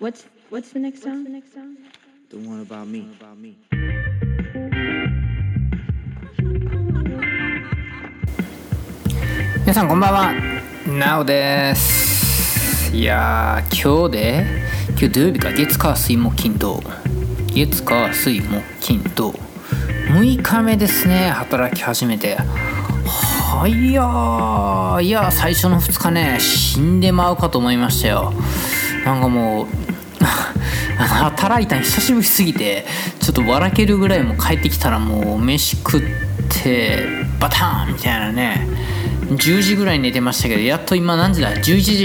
[0.00, 1.24] What's what's the next song?
[1.24, 1.76] The next song?
[2.30, 3.06] The one about me.
[3.20, 3.58] About me.
[9.58, 10.32] 皆さんこんばんは
[10.86, 14.46] なおですいやー今日で
[14.88, 16.82] 今日土曜日か月火水木金土
[17.48, 19.32] 月火水木金土
[20.08, 28.32] 6日目ですね働き始めてはいやーいや最初の2日ね死んでまうかと思いましたよ
[29.04, 29.79] なんかもう
[31.06, 32.84] 働いたん久しぶりすぎて
[33.20, 36.02] ちょっと笑けるぐらいも帰ってきたらもう飯食っ
[36.62, 37.06] て
[37.38, 38.66] バタンみたいなね。
[39.30, 42.04] 10時ぐらい寝てましたけどやっと今何時だ？11時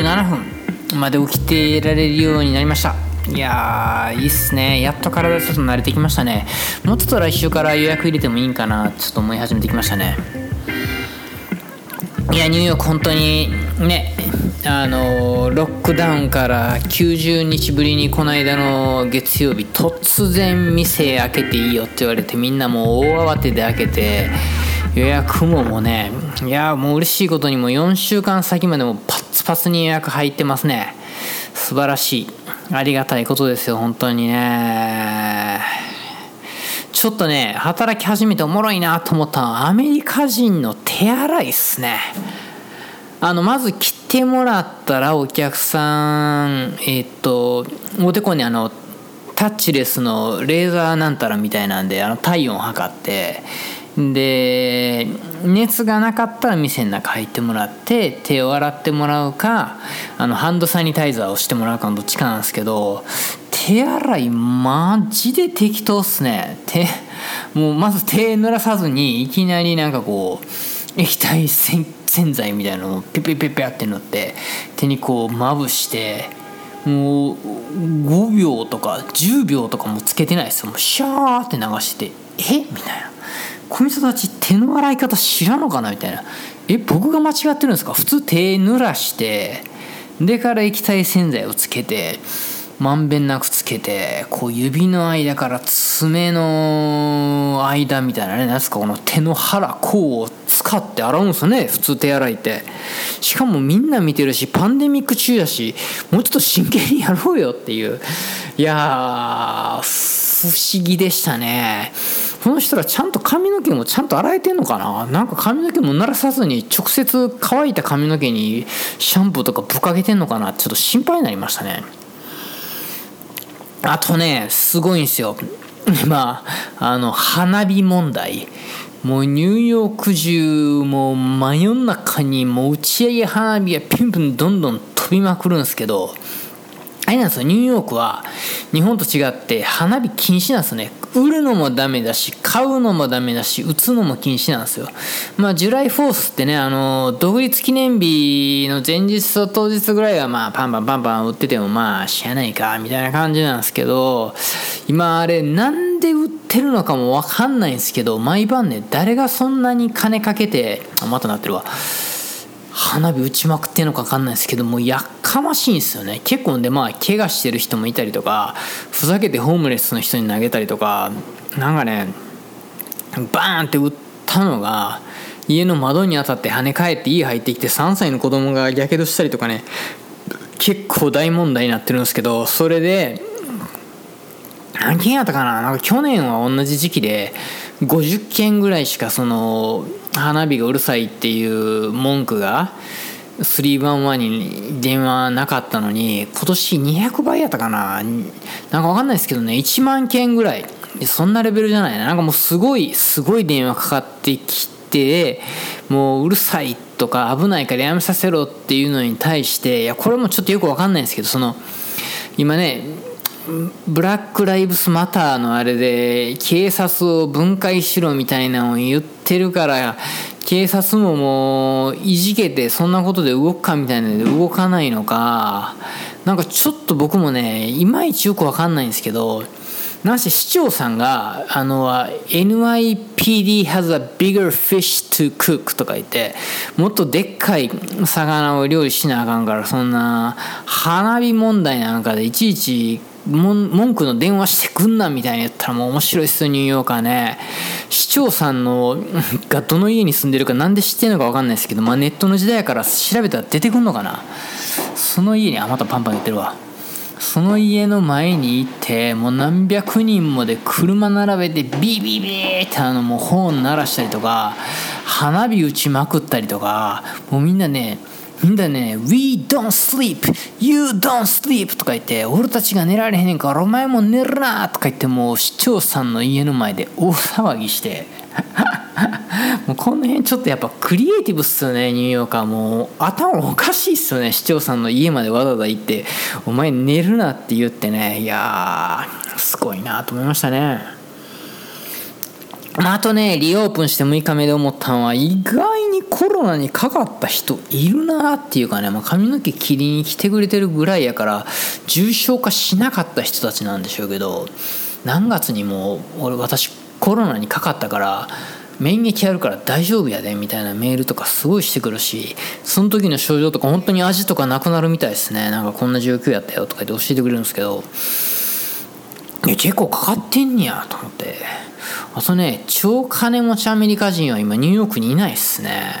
[0.00, 2.94] 27分まで起きてられるようになりました。
[3.28, 4.80] いやーいいっすね。
[4.80, 6.46] やっと体ちょっと慣れてきましたね。
[6.84, 8.92] もうちょっと来週から予約入れてもいいんかな？
[8.92, 10.16] ちょっと思い始めてきましたね。
[12.32, 13.50] いやニューヨーク本当に
[13.80, 14.14] ね
[14.68, 24.28] あのロックダウンから90日ぶりにこの間の月曜日突然店開けていいよって言われてみんなもう大慌てで開けて
[24.96, 26.10] 予約ももね
[26.44, 30.94] いやもう嬉しいことにも4週間先までもパッツパツに予約入ってますね。
[31.54, 32.26] 素晴らしい。
[32.72, 35.60] ありがたいことですよ本当にね。
[36.92, 42.00] ちょっとね働き始めておもろいなと思ったのはアメリカ人の手洗いっすね。
[43.20, 47.66] あのまず来てもらったらお客さんえっと
[48.00, 48.70] おでこにあの
[49.34, 53.42] タッチレスのレーザーなんたらみたいなんであの体温を測って
[53.96, 55.06] で
[55.44, 59.78] 熱がなかったら店の中入ってもらって手を洗ってもらうか
[60.18, 63.04] あのハンドサニタイザーをしてもらうかのどっちかなんですけど
[63.50, 66.60] 手洗いマジで適当っすね。
[66.66, 66.86] 手
[67.54, 70.46] もうまず手濡らさずにいきなりなんかこう
[70.96, 71.84] 液体洗
[72.32, 74.34] 剤みたいなのをペペペペって塗って
[74.76, 76.30] 手にこうまぶして
[76.84, 80.70] もう5秒とか10秒とかもつけてないですよ。
[80.70, 82.60] もうシャーって流してえ？
[82.60, 83.10] みたいな。
[83.68, 86.22] この人たち手の洗い方知らんのかなみたいな。
[86.68, 86.78] え？
[86.78, 87.92] 僕が間違ってるんですか？
[87.92, 89.64] 普通手濡らして
[90.20, 92.20] でから液体洗剤をつけて
[92.78, 101.66] まんべんなくつけてこう指の間から爪の間みたいなね何すかこの手の腹甲を使って洗うんですよね。
[101.66, 102.62] 普通手洗いって。
[103.20, 105.74] しかもみんな見てるしパンデミック中やし
[106.10, 107.98] もうちょっと真剣にやろうよっていう。
[108.58, 111.92] いや不思議でしたね。
[112.44, 115.06] この人らちゃんと髪の毛もちゃんと洗えてんのかな？
[115.06, 118.66] なんか髪の毛も濡らさずに直接乾いた髪の毛に
[118.98, 120.52] シャンプーとかぶっかけてんのかな？
[120.52, 121.82] ちょっと心配になりましたね。
[123.86, 125.36] あとねすごいんですよ。
[126.04, 126.42] 今
[126.78, 128.48] あの花火問題。
[129.04, 136.12] もうニューヨーク中もう真夜中にもう打ち上げ花火がピンピンどんどん飛びまくるんですけど
[137.06, 137.46] あれなんですよ。
[137.46, 138.24] ニューヨークは
[138.72, 140.90] 日本と違って花火禁止なんですよね。
[141.14, 144.88] 売るのもダメだし買うのもダメだし打つのも禁止なんですよ。
[145.36, 154.34] まあジュライフォースってねあの独立記念日の前日と当日ぐらいはまあパンパンパンパン売っててもまあしゃあないかみたいな感じなんですけど
[154.88, 161.64] 今あれなんで売ってるのかも分かんないんですけど毎晩ね誰がそんなに金かけてあまたなってるわ。
[162.78, 166.20] 花火打ちまくってんのか分かんないですけどもやっかましいんですよね。
[166.24, 168.54] 結構でまあ怪我してる人もいたりとか
[168.90, 171.10] ふざけてホームレスの人に投げたりとか
[171.56, 172.08] なんかね
[173.32, 173.92] バーンって打っ
[174.26, 175.00] たのが
[175.48, 179.64] 家の窓に当たって跳ね返って家入ってきて3歳の子供がやけどしたりとかね
[180.58, 183.22] 結構大問題になってるんですけどそれで
[184.74, 185.62] 何件やったかな？
[185.62, 187.32] なんか去年は同じ時期で
[187.80, 189.86] 50件ぐらいしかその
[190.20, 192.72] 花火がうるさいっていう文句が
[193.38, 198.02] 311に電話なかったのに今年200倍やったかな。
[198.02, 198.24] なん
[198.70, 200.64] か分かんないですけどね1万件ぐらい。
[201.04, 202.06] そんなレベルじゃないな。
[202.06, 205.42] なんかもうすごいすごい電話かかってきて
[205.88, 211.54] もううるさいとか危ないからやめさせろっていうのに対していやこれもちょっとよく分かんないですけどその
[212.38, 212.82] 今ね
[213.86, 219.96] ブラック・ライブスマターのあれで警察を分解しろみたいなのを言ってるから
[220.44, 225.76] 警察ももういじけてそんなことで動くかみたいなので動かないのか
[226.24, 229.44] なんかちょっと僕もねいまいちよく分かんないんですけど
[230.04, 231.90] なんせ市長さんがあの
[232.28, 236.34] NYPD has a bigger fish to cook とか言って
[236.76, 237.70] もっとでっかい
[238.04, 247.38] 魚を料理しなあかんからそんな花火問題なんかでいちいち文句の電話してくんなみたいに言ったらもう面白いっすよニューヨーカーね。
[247.90, 249.02] 市長さんの
[249.48, 254.22] がどの家に住んでるかなんで知ってるのか分かんないですけど、まあ、ネットの時代から調べたら出てくんのかな。
[254.94, 256.54] その家にあまたパンパン言ってるわ。
[257.18, 264.54] その家の前に行ってもう何百人もで車並べてビビビってあのもうホーン鳴らしたりとか
[265.04, 267.98] 花火打ちまくったりとかもうみんなね
[268.44, 278.06] んなね「We don't sleep You don't sleep」とか言って「俺たちが寝られへんねんからお前も寝るな」とか言ってもう市長さんの家の前で 大騒ぎして
[279.66, 282.46] もうこの辺ちょっとやっぱクリエイティブっすよねニューヨーカー。
[282.46, 286.04] もう頭おかしいっすよね市長さんの家までわざわざ行って
[286.46, 288.20] 「お前寝るな」って言ってね。
[288.20, 290.95] いやーすごいなと思いましたね。
[292.78, 301.46] あ、あとねリオープンして6日目で思ったのは意外にコロナにかかった人いるなっていうかね、まあ、髪の毛切りに来てくれてるぐらいやから
[301.86, 304.46] 重症化しなかった人たちなんでしょうけど
[305.04, 308.28] 何月にも俺私コロナにかかったから
[308.78, 315.50] 免疫あるから大丈夫やでみたいなメールとかすごいしてくるしその時の症状とか本当に味とかなくなるみたいですね。
[315.50, 317.82] なんかこんな状況やったよとか言って教えてくれるんですけど
[319.46, 321.36] いや結構かかってんねやと思って。
[322.14, 325.92] あとね超金持ちアメリカ人は今ニューヨークにいないっすね。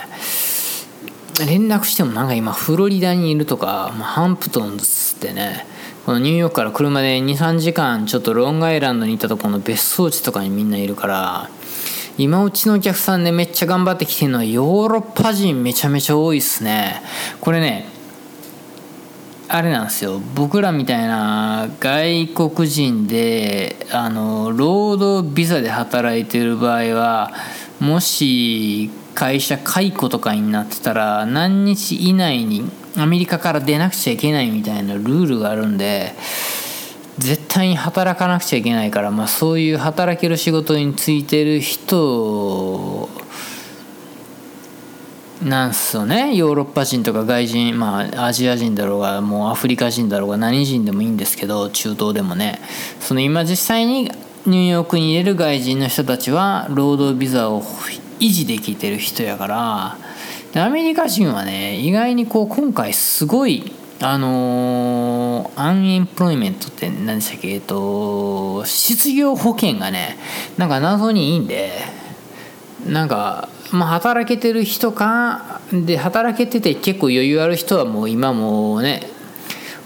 [1.46, 5.66] 連絡してもなんか今フロリダにいるとか、まあ、ハンプトンズってね。
[6.06, 11.50] このニューヨークから車で23時間ちょっとロングアイランドに行ったとこの別荘地とかにみんないるから
[12.16, 17.02] 今うちのお客さんでめっちゃ頑張ってきてるのはヨーロッパ人めちゃめちゃ多いっすね。
[17.40, 17.95] これね
[19.48, 20.20] あれなんですよ。
[20.34, 27.32] 僕らみたいな外国人であの労働ビザで働いてる場合は
[27.78, 36.14] もし会社解雇とかになってたら何日以内にアメリカから出なくちゃいけないみたいなルールがあるんで
[37.18, 43.05] 絶対に働かなくちゃいけないから、まあ、そういう働ける仕事についてる人
[45.46, 46.34] なんすよね。
[46.34, 52.60] ヨーロッパ人とか外人まあアジア人だろうがもうアフリカ人だろうが何人でもいいんですけど中東でもね。
[52.98, 54.10] その今実際に
[54.44, 57.62] ニューヨークに入れる外人の人たちは労働ビザを
[58.18, 59.98] 維持できてる人やから
[60.52, 67.54] でアメリカ人はね意外にこう今回すごいあのー、アンエンプロイメントって何でしたっけ？
[67.54, 70.16] えっと失業保険がね
[70.58, 71.70] なんか謎にいいんで
[72.86, 79.08] なんかまあ、働けてる人かで働けてて結構余裕ある人はもう今もうね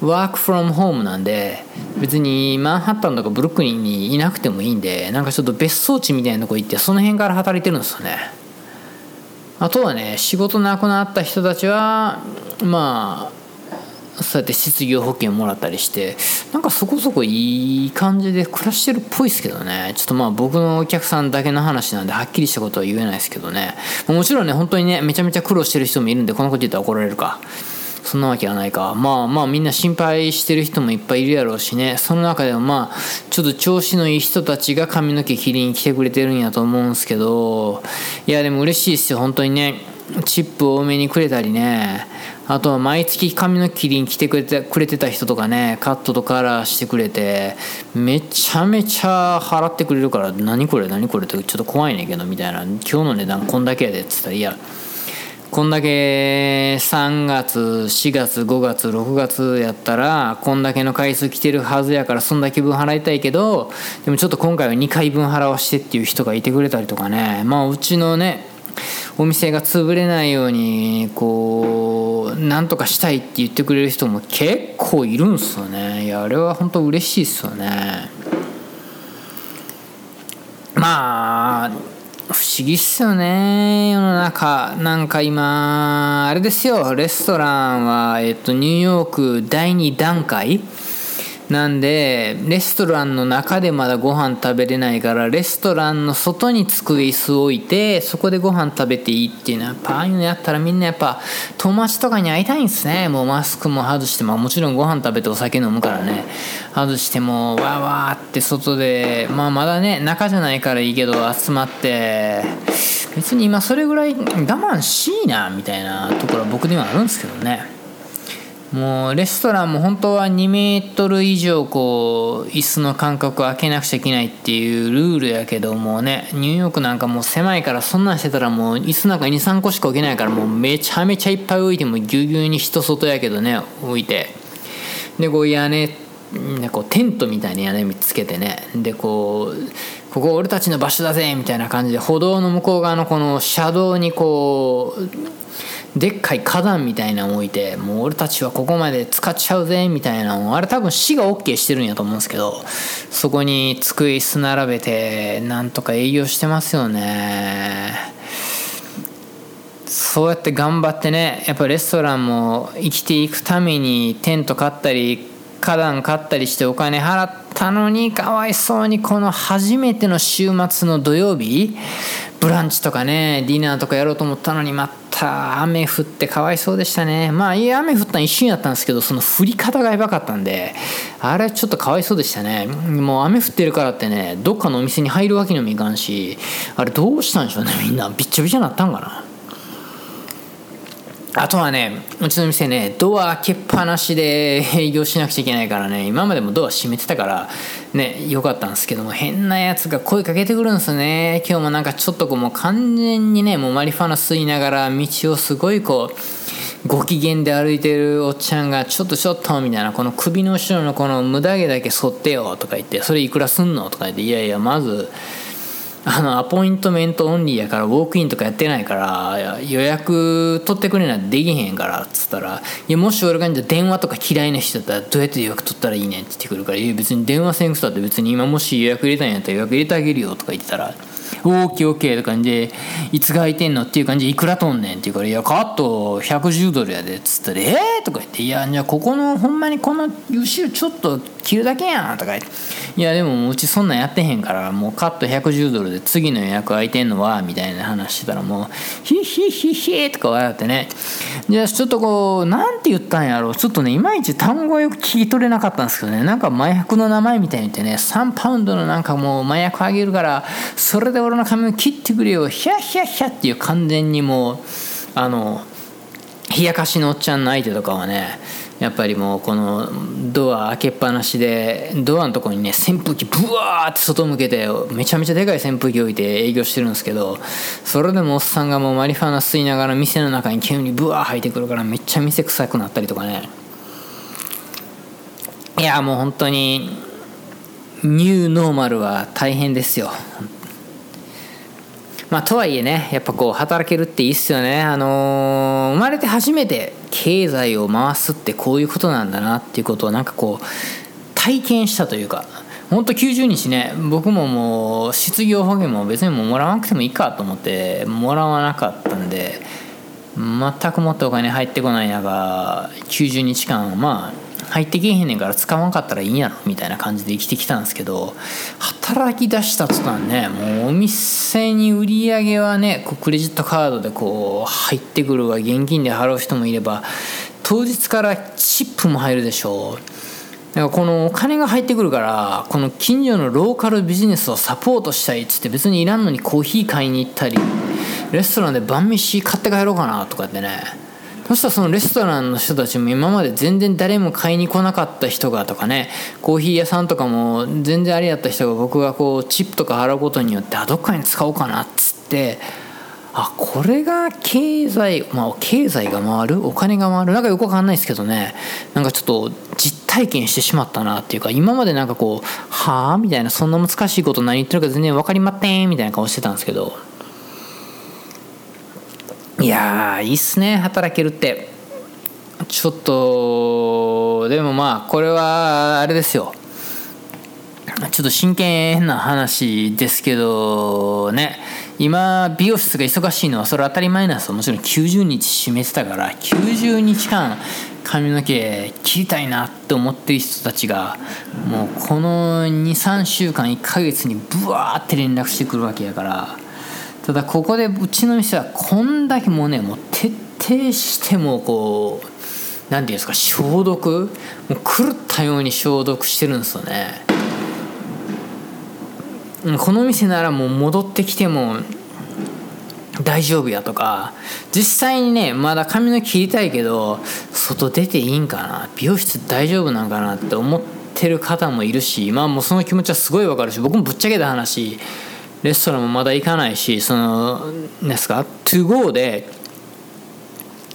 [0.01, 1.65] ワークフロムホームなんで
[1.99, 8.17] 別にマンハッタンとかブルックリンにいなくてもいいんでなんかちょっと別荘地みたいなとこ行ってその辺から働いてるんですよね。
[9.59, 12.21] あとはね仕事なくなった人たちは
[12.63, 13.40] まあ
[14.17, 16.17] そうやって失業保険もらったりして
[16.53, 19.93] なんかそこそこいい感じで暮らしてるっぽいですけどね。
[19.97, 23.75] ちょっとまあ僕のお客さんだけの話なんではっきりしたことは言えないですけどね。
[24.09, 27.41] もちろんね本当にねめちゃめちゃ苦労してる人もいるんでこのこと言ったら怒られるか。
[28.03, 28.95] そんなわけはないか。
[28.95, 31.97] まあまあみんな心配してる人もいっぱいいるやろうしね。
[31.97, 32.97] その中でもまあ
[33.31, 37.83] ちょっと調子のいい人たちが髪の毛切りに来てくれてるんやと思うんすけど。
[38.27, 39.19] いやでも嬉しいですよ。
[39.19, 39.90] 本当にね
[40.25, 42.07] チップ多めにくれたりね。
[42.47, 47.55] あとは毎月髪の切りに来てくれてくれてた人とかねカットとカラーしてくれて
[47.95, 52.65] めちゃめちゃ払ってくれるから何これ何これってちょっと怖いねんけどみたいな。
[52.65, 54.57] 今日の値段こんだけやでっつったらいや
[55.51, 63.73] こんだけ3月4月5月6月やったらこんだけの回数来てるはずやからそんだけ分払いたいけど
[64.05, 67.43] でもちょっと今回は2回分払わしてっていう人がいてくれたりとかね。
[67.45, 68.50] まあうちのね
[69.19, 76.05] お店が潰れないようにこうなんとかしたいって言ってくれる人も結構いるんすよね。
[76.05, 78.09] いやあれは本当嬉しいっすよね。
[80.75, 81.71] まあ
[82.33, 84.77] 不思議っすよね世の中。
[84.77, 90.61] なんか今あれですよレストランは、えっと、ニューヨーク第2段階
[91.51, 101.21] なんでレストランの中でまだご飯食べれないからレストランの外に机椅子を置いてそこでご飯食べていいっていうのはやっぱああいうのやったらみんなやっぱ
[101.59, 103.09] 友達とかに会いたいんですね。
[103.09, 106.25] もうマスクも外してまあもちろんご飯食べてお酒飲むからね。
[106.73, 112.45] 外してもわーわーって外でまあまだね中じゃないからいいけど集まって
[113.17, 117.80] 別に今それぐらい我慢しいなみたいなところは僕にはあるんですけどね。
[118.73, 126.29] もうレストランも本当は2メートル以上こう椅子の間隔を空けなくちゃいけないっていうルールやけどもね。
[126.33, 134.29] ニューヨークなんかもう狭いからそんなんしてたらもう椅子なんか23個しか置けないからもうめちゃめちゃいっぱい置いてもぎゅうぎゅうに人外やけどね置いて。
[135.19, 135.89] でこう屋根
[136.71, 138.69] こうテントみたいな屋根見つけてね。
[138.77, 152.63] でこうここ俺たちの場所だぜみたいな感じで歩道の向こう側のこの車道にこうでっかい花壇みたいなのを置いてもう俺たちはここまで使っちゃうぜみたいなのあれ多分市が OK してるんやと思うんですけど
[153.11, 158.21] そこに机椅子並べてなんとか営業してますよね。
[159.87, 165.30] そうやって頑張ってねやっぱレストランも生きていくためにテント買ったり
[165.61, 171.77] 花壇買ったりしてお金払ったのにかわいそうにこの初めての週末の土曜日
[172.41, 177.31] ブランチとかねディナーとかやろうと思ったのにまた雨降ってかわいそうでしたね。
[177.31, 180.75] まあいい雨降ったの一瞬やったんですけどその降り方がやばかったんで
[181.21, 182.67] あれちょっとかわいそうでしたね。
[182.67, 186.39] もう雨降ってるからってねどっかのお店に入るわけにもいかんし
[186.77, 188.09] あれどうしたんでしょうねみんな。
[188.09, 189.30] びっちゃびちゃなったんかな。
[191.35, 197.49] あとはね、うちの店ね、ドア開けっぱなしで 営業しなくちゃいけないからね、今までもドア閉めてたから、
[197.95, 201.43] ね、よかったんですけども、変なやつが声かけてくるんですね。
[201.49, 213.89] 今日もなんかちょっとこう、もう完全にね、もうマリファナ吸いながら、道をすごいこう、ご機嫌で歩いてるおっちゃんが、ちょっとちょっと、みたいな、この首の後ろのこの無駄毛だけ剃ってよ、とか言って、それいくらすんの？
[213.91, 215.09] とか言って、いやいや、まず、
[216.05, 230.95] あのアポイントメントオンリーやからウォークインとかやってないから予約取ってくれないとできへんからっつったら「いやもし俺が電話とか嫌いな人だったらどうやって予約取ったらいいねん」って言ってくるから「いや別に電話せんくたって別に今もし予約入れたんやったら予約入れてあげるよ」とか言ってたら
[231.45, 232.71] 「オーケーオーケー」とかで
[233.13, 242.47] 「いつが空いてんの?」っていう感じで「いくらとんねん」って言うから「いやカット110ドルやで」っつったら「えー?」とか言って「いやじゃあここのほんまにこの後ろちょっと切るだけやん」とか言って
[242.97, 248.67] 「いやでもうちそんなんやってへんからもうカット110ドルで次の予約空いてんのは」みたいな話してたらもう
[249.05, 250.89] 「ヒッヒッヒッヒッ」とか笑ってね。
[251.49, 253.57] じゃあちょっとこうなんて言ったんやろう。
[253.57, 256.23] ちょっとねいまいち単語はよく聞き取れなかったんですけどね。
[256.23, 260.45] なんか麻薬の名前みたいに言ってね3パウンドのなんかもう麻薬あげるから
[260.77, 262.49] それで俺の髪を切ってくれよ。
[262.49, 264.59] ヒャッヒャッヒャっていう完全にもう
[265.15, 265.63] あの
[266.57, 268.39] 冷やかしのおっちゃんの相手とかはね
[268.81, 269.89] やっぱりもうこの
[270.33, 277.39] ドア開けっぱなしでドアのとこにね扇風機ブワーって外向けてめちゃめちゃでかい扇風機置いて営業してるんですけど
[277.85, 283.51] それでもおっさんがもうマリファナ吸いながら店の中に急にブワー入ってくるからめっちゃ店臭くなったりとかね。
[285.79, 286.91] いやもう本当に
[288.03, 290.11] ニューノーマルは大変ですよ。
[292.31, 294.83] まあ、とはいえねやっぱこう働けるっていいっすよね。
[294.83, 300.65] あのー、生まれて初めて経済を回すってこういうことなんだなっていうことをなんかこう
[301.35, 302.45] 体験したというか
[302.89, 309.61] ほんと90日ね僕ももう失業保険も別にももらわなくてもいいかと思ってもらわなかったんで
[310.37, 314.40] 全くもっとお金入ってこない中90日間まあ
[314.71, 318.35] 入ってけへんねんから使わんかったらいいんやろみたいな感じで生きてきたんですけど
[318.79, 327.03] 働き出した途端ねもうお店に売り上げはねこうクレジットカードでこう入ってくるわ現金で払う人もいれば
[327.63, 330.21] 当日からチップも入るでしょう。
[330.75, 337.59] だからこのお金が入ってくるからこの近所のローカルビジネスをサポートしたいっつって別にいらんのにコーヒー買いに行ったり
[338.31, 340.81] レストランで晩飯買って帰ろうかなとかってね
[341.51, 346.09] そしたらそのレストランの人たちも今まで全然誰も買いに来なかった人がとかね
[346.43, 352.61] コーヒー屋さんとかも全然あれやった人が僕がこうチップとか払うことによってあどっかに使おうかなっつって
[353.35, 356.65] あこれが経済まあ経済が回る？
[356.65, 357.33] お金が回る？
[357.33, 358.55] なんかよくわかんないですけどね。
[358.95, 367.10] なんかちょっと実体験してしまったなっていうか今までなんかこうはあみたいなそんな難しいこと何言ってるか全然分かりまってんみたいな顔してたんですけど。
[369.61, 371.69] いやいいっすね働けるって。
[372.69, 376.55] ちょっとでもまあこれはあれですよ。
[378.11, 381.59] ちょっと真剣な話ですけどね。
[381.99, 384.55] 今美容室が忙しいのはそれ当たり前なんですよ。
[384.55, 387.59] もちろん90日締めてたから90日間
[388.05, 391.17] 髪の毛切りたいなって思ってる人たちが
[391.67, 396.57] もうこの23週間1ヶ月にブワーって連絡してくるわけやから。
[397.31, 402.35] ただここでうちの店はこんだけもうねもう徹底してもこう何て
[402.91, 404.29] 言うんですか消毒？
[404.69, 407.25] もう狂ったように消毒してるんですよね。
[409.79, 411.77] この店ならもう戻ってきても
[413.23, 414.33] 大丈夫やとか。
[414.73, 417.21] 実際にねまだ髪の切りたいけど
[417.53, 418.89] 外出ていいんかな？
[418.97, 420.83] 美容室大丈夫なんかなって思っ
[421.15, 424.99] てる方もいるしまあもうその気持ちはすごいわかるし僕もぶっちゃけた話
[425.63, 429.49] レストランもまだ行かないしそのですか？to go で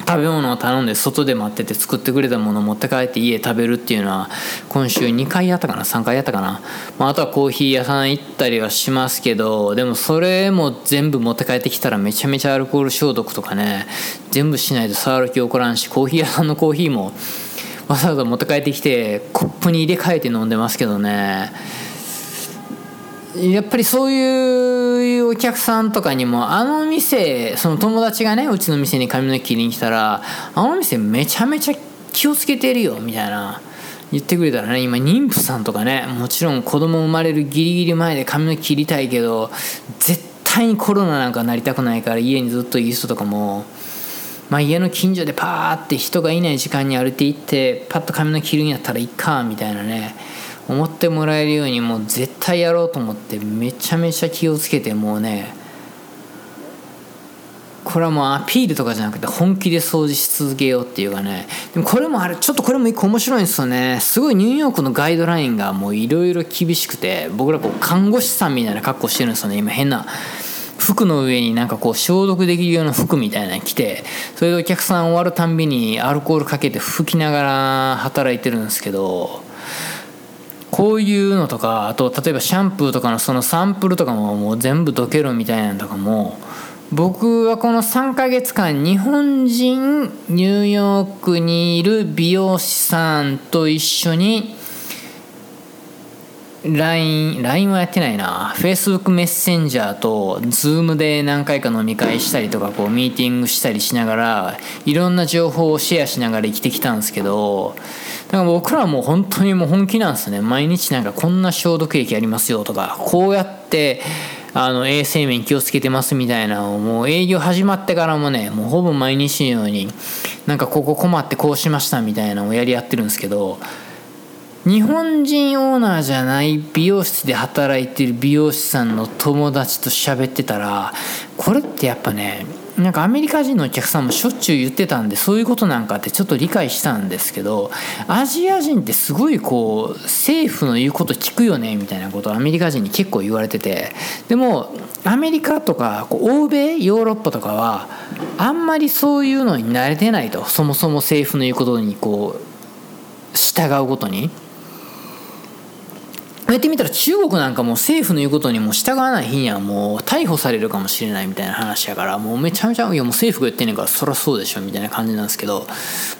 [0.07, 4.29] 食べ物を頼んで外で待ってて作ってくれたものを持って帰って家食べるっていうのは
[4.69, 6.62] 今週2回やったかな？3回やったかな、
[7.00, 13.88] まあ、あとはコーヒー屋さん行ったりはしますけどでもそれも全部持って帰ってきたらめちゃめちゃアルコール消毒とかね
[14.31, 17.12] 全部しないと触る気起こらんしコーヒー屋さんのコーヒーも
[17.88, 21.51] わざわざ持って帰ってきてコップに入れ替えて飲んでますけどね。
[23.38, 30.22] やっぱりそういうお客さんとかにもあの店その友達がねうちの店に髪の毛切りに来たら
[30.54, 31.75] あの店めちゃめちゃ
[32.13, 33.62] 気をつけてるよみたいな
[34.12, 39.51] 言ってくれたらね今妊婦さんとかねもちろん子供生まれるギリギリ前で髪の毛切りたいけど
[40.00, 43.65] 絶対にコロナなんかなりたくないから家にずっといる人とかも、
[44.50, 50.15] まあ、家の近所でパーって人がいない時間に歩いて行ってパッと髪の毛切るんやったらいっかみたいなね。
[50.67, 55.53] 思ってもらえるようにもう絶対やろうと思ってめちゃめちゃ気をつけてもうね
[57.84, 61.48] これはもうアピールとかじゃなくて本気で掃除し続けようっていうかね。
[61.74, 64.00] でもこれもあれちょっとこれも一個面白いんですよね。
[64.01, 69.57] すごいニューヨークのガイドラインがもういろいろ厳しくて僕らこう看護師さんみたいな格好してるんですよね。
[69.57, 70.07] 今変な
[70.79, 74.03] 服の上になんかこう消毒できるような服みたいなの着て
[74.36, 79.45] それでお客さん終わるたんびにアルコールかけて拭きながら働いてるんですけど
[80.75, 86.38] こういうのとかあと例えばシャンプーとかのそのサンプルとかももう全部どけるみたいなのとかも
[86.91, 94.53] 僕はこの3ヶ月間日本人ニューヨークにいる美容師さんと一緒に
[96.65, 98.53] LINE, LINE はやってないな。
[98.57, 107.75] Facebook メッセンジャーと Zoom で何回か飲み会したりとかこうミーティングしたりしながらいろんな情報をシェアしながら生きてきたんですけど
[108.27, 110.41] だから僕らはもう本当にもう本気なんですね。
[110.41, 114.01] 毎日なんかこんな消毒液ありますよとかこうやって
[114.53, 119.89] あの衛生面気をつけてますみたいなのをもう営業始まってからもねもうほぼ毎日のように
[120.48, 123.60] なんかここ困ってこうしましたみたいなのをやり合ってるんですけど
[124.65, 130.91] 日本人オーナーじゃない美容室で働いてる美容師さんの友達と喋ってたら
[131.38, 137.69] これってやっぱねなんかアメリカ人のお客さんもしょっちゅう言ってたんでそういうことなんかってちょっと理解したんですけど
[138.07, 143.91] アジア人ってすごいこう政府の言うこと聞くよねみたいなことアメリカ人に結構言われてて
[144.30, 144.73] でも
[145.04, 147.88] アメリカとかこう欧米ヨーロッパとかは
[148.39, 154.32] あんまりそういうのに慣れてないとそもそも政府の言うことにこう従うことに。
[156.47, 165.65] やってみたら中国なんかもう政府の言うことにも従わない日にはもう逮捕されるかもしれないみたいな話やからもうめちゃめちゃいやもう政府が言ってんねんからそりゃそうでしょみたいな感じなんですけど、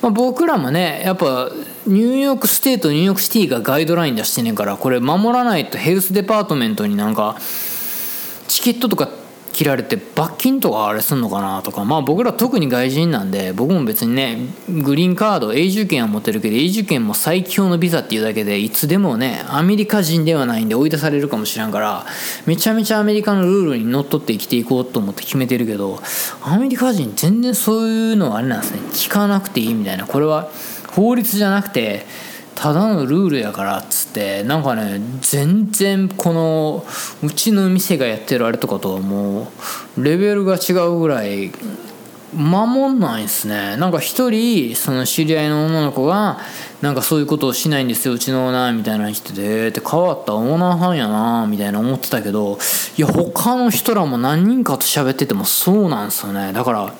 [0.01, 1.51] まあ、僕らもねやっぱ
[1.85, 7.38] ニューヨークステートニューヨークシティがガイドライン出してんねんからこれ守らないと Health Department になんか
[8.47, 9.09] チケットとか
[9.56, 11.86] 切られて罰金とかあれすんのかなとか。
[11.86, 14.38] まあ僕ら特に外人なんで僕も別にね
[14.68, 22.06] グリーンカード永住権は持ってるけど永住権も最強のビザっていうだけでいつでもねアメリカ人ではないんで追い出されるかもしれんから
[22.46, 26.02] めちゃめちゃアメリカのルールにのっとって生きていこうと思って決めてるけど
[26.44, 28.80] アメリカ人全然そういうのはあれなんですね。
[28.91, 30.06] 聞かなくていいみたいな。
[30.06, 30.50] これは
[30.91, 32.06] 法律じゃなくて
[32.56, 36.86] ただのルールやからっつってなんかね全然この
[37.22, 39.52] うちの店がやってるあれとかとはも
[39.98, 41.52] うレベルが違うぐらい
[42.34, 43.78] 守んないんすね。
[43.78, 46.39] なんか一人その知り合いの女の子が
[46.82, 52.58] なんかそういうことをしないんですようちのオーナーみたいな人でって変わったオーナーさんやなみたいな思ってたけど
[52.98, 56.52] いや他の人らも何人かと喋っててもそうなんすよね。
[56.52, 56.94] だから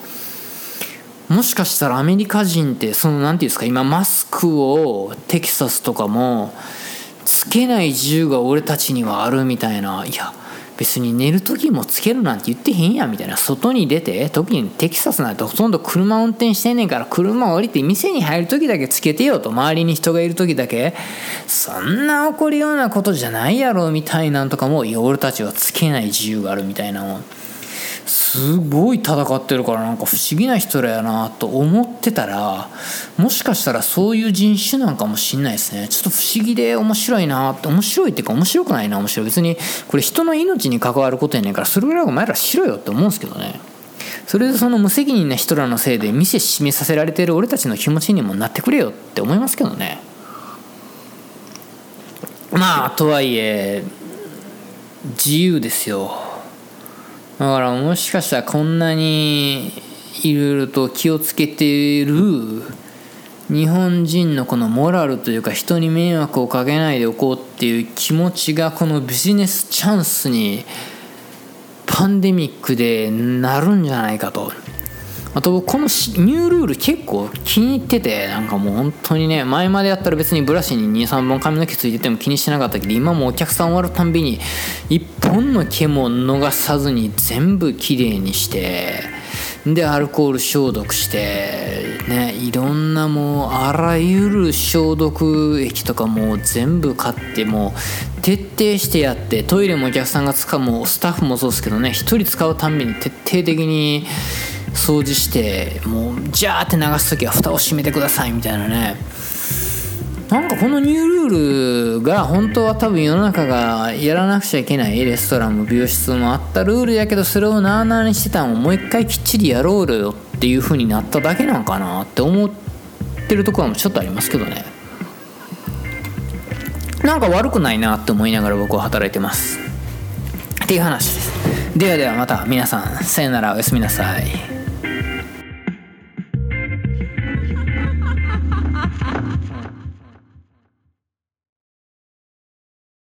[1.29, 6.53] もしかしたらアメリカ人ってその何て言うんですか今マスクをテキサスとかも
[7.25, 10.05] つけない自由が俺たちにはあるみたいな。
[10.05, 10.33] いや
[10.77, 13.38] 別に寝る時もつけるなんて言ってへんやみたいな。
[13.38, 20.93] 外に出て特にテキサスなんてほとんど車運転してんねんから車降りて店に入る時だけつけてよと周りに人がいる時だけ。
[21.47, 27.21] そんな起こるようなことじゃないやろみたいなんとかもいや俺たちはつけない自由があるみたいなの
[28.06, 32.70] すごい戦ってるからなんか不思議な人らやなと思ってたら
[33.18, 35.88] もしかしたらそういう人種なんかもしんないですね。
[35.88, 39.26] ちょっと不思議で面白いなって面白いっていうか面白くないな面白い。
[39.26, 43.60] 別にこれ人の命に関わることやねんからそれぐらいお前らしろよって思うんですけどね。
[44.28, 50.00] それでその無責任な人らのせいで店閉めさせられてる俺たちの気持ちにもなってくれよって思いますけどね。
[52.52, 53.84] まあとはいえ
[55.15, 56.35] 自由ですよ。
[57.39, 59.74] だからもしかしたらこんなに
[60.24, 62.63] いろいろと気をつけている
[63.50, 70.65] 日本人のこのモラルというか人に迷惑をかけないでおこうっていう気持ちがこのビジネスチャンスに
[71.86, 74.52] パンデミックでなるんじゃないかと。
[75.36, 84.39] あとこのニュールール結構気に入っててなんかもう本当にね前までやったら別にブラシに23本髪の毛ついてても気にしてなかったけど今もお客さん終わるたんびに
[84.89, 89.02] 1本の毛も逃さずに全部きれいにして
[89.65, 97.74] でアルコール消毒してねいろんなもうあらゆる消毒液とかもう全部買っても
[98.19, 104.06] う徹底してやってトイレもお客さんが使うもうスタッフもそうですけどね1人使うたんびに徹底的に
[104.75, 108.95] 掃除してもうジャーって流す時は蓋を閉めてくださいみたいなね。
[110.29, 122.49] なんかこのニュールールが本当は多分世の中がやらなくちゃいけないレストランも美容室もあったルールやけどそれをなあなあにしてたのをもう一回きっちりやろうよっていう風になっただけなんかなって思っ
[123.27, 124.65] てるところもちょっとありますけどね。
[127.03, 129.59] なんか悪くないなって思いながら僕は働いてます。
[130.63, 131.77] っていう話です。
[131.77, 133.53] ではではまた皆さんさよなら。
[133.53, 134.55] おやすみなさい。